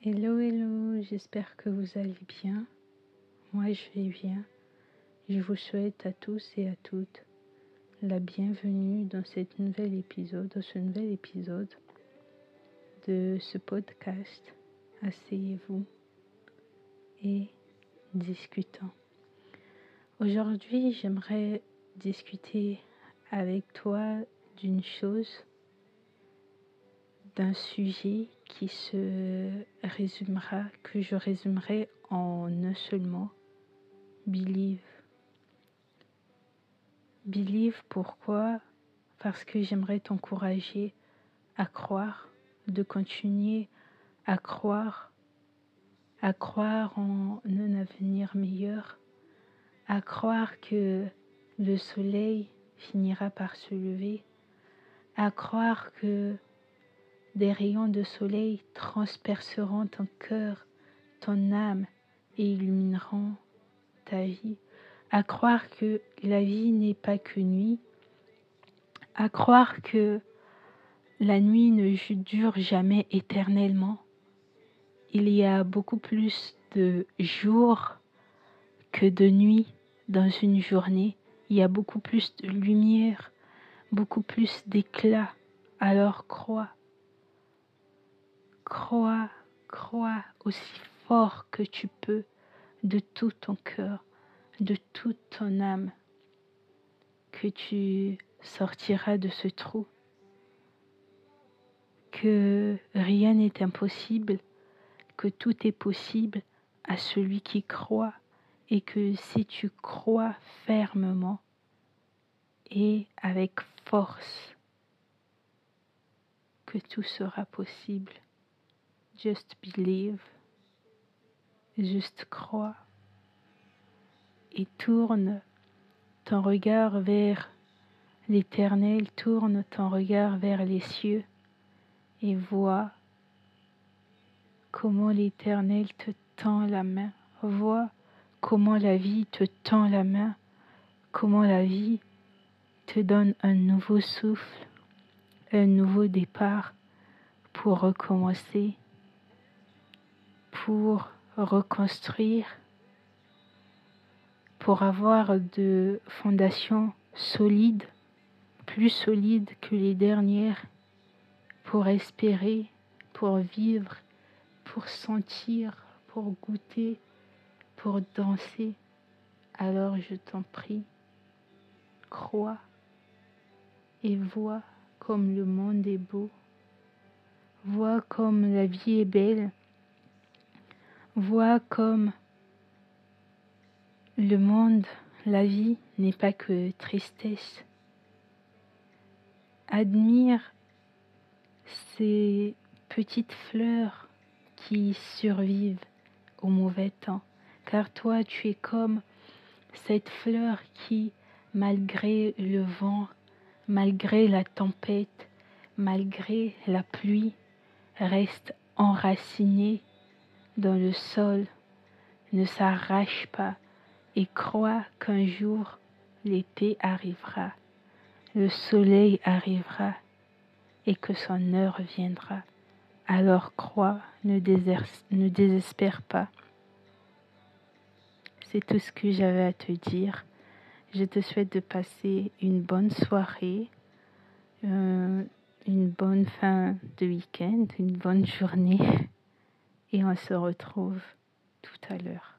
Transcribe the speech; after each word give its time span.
Hello, 0.00 0.38
hello, 0.38 1.02
j'espère 1.02 1.56
que 1.56 1.68
vous 1.68 1.98
allez 1.98 2.14
bien. 2.40 2.68
Moi, 3.52 3.72
je 3.72 3.82
vais 3.96 4.08
bien. 4.10 4.44
Je 5.28 5.40
vous 5.40 5.56
souhaite 5.56 6.06
à 6.06 6.12
tous 6.12 6.52
et 6.56 6.68
à 6.68 6.76
toutes 6.84 7.24
la 8.00 8.20
bienvenue 8.20 9.06
dans 9.06 9.24
cette 9.24 9.58
nouvel 9.58 9.94
épisode, 9.94 10.52
dans 10.54 10.62
ce 10.62 10.78
nouvel 10.78 11.10
épisode 11.10 11.68
de 13.08 13.38
ce 13.40 13.58
podcast. 13.58 14.54
Asseyez-vous 15.02 15.84
et 17.24 17.48
discutons. 18.14 18.92
Aujourd'hui, 20.20 20.92
j'aimerais 20.92 21.60
discuter 21.96 22.78
avec 23.32 23.72
toi 23.72 24.14
d'une 24.58 24.84
chose, 24.84 25.44
d'un 27.34 27.52
sujet 27.52 28.28
qui 28.48 28.68
se 28.68 29.50
résumera, 29.84 30.64
que 30.82 31.00
je 31.00 31.14
résumerai 31.14 31.88
en 32.10 32.48
un 32.64 32.74
seul 32.74 33.02
mot, 33.02 33.30
believe. 34.26 34.82
Believe 37.24 37.82
pourquoi? 37.88 38.60
Parce 39.18 39.44
que 39.44 39.62
j'aimerais 39.62 40.00
t'encourager 40.00 40.94
à 41.56 41.66
croire, 41.66 42.28
de 42.66 42.82
continuer 42.82 43.68
à 44.26 44.38
croire, 44.38 45.12
à 46.22 46.32
croire 46.32 46.98
en 46.98 47.40
un 47.44 47.74
avenir 47.74 48.34
meilleur, 48.34 48.98
à 49.86 50.00
croire 50.00 50.58
que 50.60 51.06
le 51.58 51.76
soleil 51.76 52.50
finira 52.76 53.30
par 53.30 53.56
se 53.56 53.74
lever, 53.74 54.24
à 55.16 55.30
croire 55.30 55.92
que 55.94 56.36
des 57.38 57.52
rayons 57.52 57.86
de 57.86 58.02
soleil 58.02 58.64
transperceront 58.74 59.86
ton 59.86 60.08
cœur, 60.18 60.66
ton 61.20 61.52
âme 61.52 61.86
et 62.36 62.44
illumineront 62.44 63.32
ta 64.04 64.24
vie, 64.24 64.56
à 65.12 65.22
croire 65.22 65.70
que 65.70 66.00
la 66.24 66.42
vie 66.42 66.72
n'est 66.72 66.94
pas 66.94 67.16
que 67.16 67.38
nuit, 67.38 67.78
à 69.14 69.28
croire 69.28 69.80
que 69.82 70.20
la 71.20 71.38
nuit 71.40 71.70
ne 71.70 72.14
dure 72.14 72.56
jamais 72.56 73.06
éternellement. 73.12 73.98
Il 75.12 75.28
y 75.28 75.44
a 75.44 75.62
beaucoup 75.62 75.98
plus 75.98 76.56
de 76.74 77.06
jours 77.20 77.96
que 78.90 79.06
de 79.06 79.28
nuits 79.28 79.72
dans 80.08 80.28
une 80.42 80.60
journée. 80.60 81.16
Il 81.50 81.56
y 81.56 81.62
a 81.62 81.68
beaucoup 81.68 82.00
plus 82.00 82.34
de 82.42 82.48
lumière, 82.48 83.30
beaucoup 83.92 84.22
plus 84.22 84.64
d'éclat. 84.66 85.30
Alors 85.80 86.26
crois, 86.26 86.68
crois, 88.68 89.30
crois 89.66 90.24
aussi 90.44 90.80
fort 91.06 91.46
que 91.50 91.62
tu 91.62 91.88
peux 91.88 92.24
de 92.82 92.98
tout 92.98 93.32
ton 93.32 93.56
cœur, 93.56 94.04
de 94.60 94.76
toute 94.92 95.18
ton 95.30 95.60
âme, 95.60 95.90
que 97.32 97.48
tu 97.48 98.18
sortiras 98.42 99.16
de 99.16 99.28
ce 99.28 99.48
trou, 99.48 99.86
que 102.12 102.76
rien 102.94 103.34
n'est 103.34 103.62
impossible, 103.62 104.38
que 105.16 105.28
tout 105.28 105.66
est 105.66 105.72
possible 105.72 106.42
à 106.84 106.96
celui 106.96 107.40
qui 107.40 107.62
croit 107.62 108.14
et 108.70 108.80
que 108.80 109.14
si 109.14 109.46
tu 109.46 109.70
crois 109.70 110.34
fermement 110.66 111.40
et 112.70 113.06
avec 113.16 113.60
force, 113.86 114.54
que 116.66 116.78
tout 116.78 117.02
sera 117.02 117.46
possible. 117.46 118.12
Just 119.18 119.56
believe, 119.60 120.20
juste 121.76 122.24
crois 122.30 122.76
et 124.52 124.66
tourne 124.78 125.40
ton 126.24 126.40
regard 126.40 127.00
vers 127.00 127.50
l'éternel, 128.28 129.10
tourne 129.16 129.64
ton 129.70 129.88
regard 129.88 130.38
vers 130.38 130.64
les 130.64 130.78
cieux 130.78 131.24
et 132.22 132.36
vois 132.36 132.92
comment 134.70 135.10
l'éternel 135.10 135.92
te 135.94 136.12
tend 136.36 136.66
la 136.66 136.84
main, 136.84 137.10
vois 137.42 137.90
comment 138.40 138.76
la 138.76 138.96
vie 138.96 139.26
te 139.26 139.42
tend 139.64 139.88
la 139.88 140.04
main, 140.04 140.36
comment 141.10 141.42
la 141.42 141.64
vie 141.64 141.98
te 142.86 143.00
donne 143.00 143.34
un 143.42 143.54
nouveau 143.54 144.00
souffle, 144.00 144.66
un 145.52 145.66
nouveau 145.66 146.06
départ 146.06 146.72
pour 147.52 147.80
recommencer, 147.80 148.76
pour 150.64 151.08
reconstruire, 151.36 152.46
pour 154.58 154.82
avoir 154.82 155.38
de 155.56 156.00
fondations 156.06 156.92
solides, 157.14 157.84
plus 158.66 158.90
solides 158.90 159.50
que 159.60 159.74
les 159.74 159.94
dernières, 159.94 160.62
pour 161.64 161.86
espérer, 161.86 162.66
pour 163.12 163.38
vivre, 163.38 163.96
pour 164.64 164.88
sentir, 164.88 165.76
pour 166.08 166.34
goûter 166.42 166.98
pour 167.78 168.00
danser, 168.16 168.74
alors 169.56 169.96
je 169.98 170.16
t'en 170.16 170.42
prie, 170.42 170.82
crois 172.10 172.58
et 174.02 174.16
vois 174.16 174.62
comme 174.98 175.34
le 175.34 175.44
monde 175.44 175.86
est 175.86 175.98
beau, 175.98 176.28
vois 177.64 178.00
comme 178.08 178.52
la 178.52 178.66
vie 178.66 179.00
est 179.00 179.04
belle, 179.04 179.52
vois 181.18 181.58
comme 181.58 182.12
le 184.16 184.36
monde, 184.36 184.86
la 185.26 185.44
vie 185.44 185.76
n'est 185.98 186.12
pas 186.12 186.32
que 186.32 186.70
tristesse. 186.78 187.64
Admire 189.66 190.52
ces 191.96 192.54
petites 192.88 193.32
fleurs 193.50 194.08
qui 194.54 194.94
survivent 195.18 195.84
au 196.40 196.48
mauvais 196.48 196.90
temps 197.00 197.20
car 197.66 197.90
toi 197.90 198.22
tu 198.22 198.48
es 198.48 198.54
comme 198.54 199.02
cette 199.72 200.08
fleur 200.08 200.58
qui, 200.72 201.12
malgré 201.52 202.34
le 202.38 202.62
vent, 202.62 203.08
malgré 203.66 204.28
la 204.28 204.44
tempête, 204.44 205.28
malgré 205.76 206.54
la 206.66 206.82
pluie, 206.82 207.34
reste 207.98 208.54
enracinée 208.76 209.82
dans 210.58 210.74
le 210.74 210.92
sol, 210.92 211.46
ne 212.32 212.44
s'arrache 212.44 213.26
pas 213.32 213.56
et 214.16 214.26
croit 214.34 214.84
qu'un 214.98 215.26
jour 215.26 215.78
l'été 216.24 216.76
arrivera, 216.80 217.52
le 218.34 218.48
soleil 218.48 219.20
arrivera 219.24 219.94
et 220.86 220.94
que 220.94 221.14
son 221.14 221.54
heure 221.54 221.80
viendra. 221.96 222.42
Alors 223.06 223.54
crois, 223.56 224.00
ne, 224.24 224.38
ne 225.10 225.28
désespère 225.28 226.02
pas. 226.02 226.28
C'est 228.50 228.64
tout 228.66 228.78
ce 228.78 228.92
que 228.92 229.12
j'avais 229.12 229.44
à 229.44 229.52
te 229.52 229.72
dire. 229.72 230.24
Je 230.94 231.04
te 231.04 231.20
souhaite 231.20 231.52
de 231.52 231.60
passer 231.60 232.32
une 232.42 232.60
bonne 232.60 232.90
soirée, 232.90 233.68
euh, 234.64 235.22
une 235.66 235.88
bonne 235.88 236.26
fin 236.40 236.76
de 236.98 237.06
week-end, 237.06 237.66
une 237.78 237.96
bonne 237.96 238.26
journée 238.26 238.78
et 239.92 240.04
on 240.04 240.16
se 240.16 240.34
retrouve 240.34 241.00
tout 241.62 241.78
à 241.88 241.98
l'heure. 241.98 242.37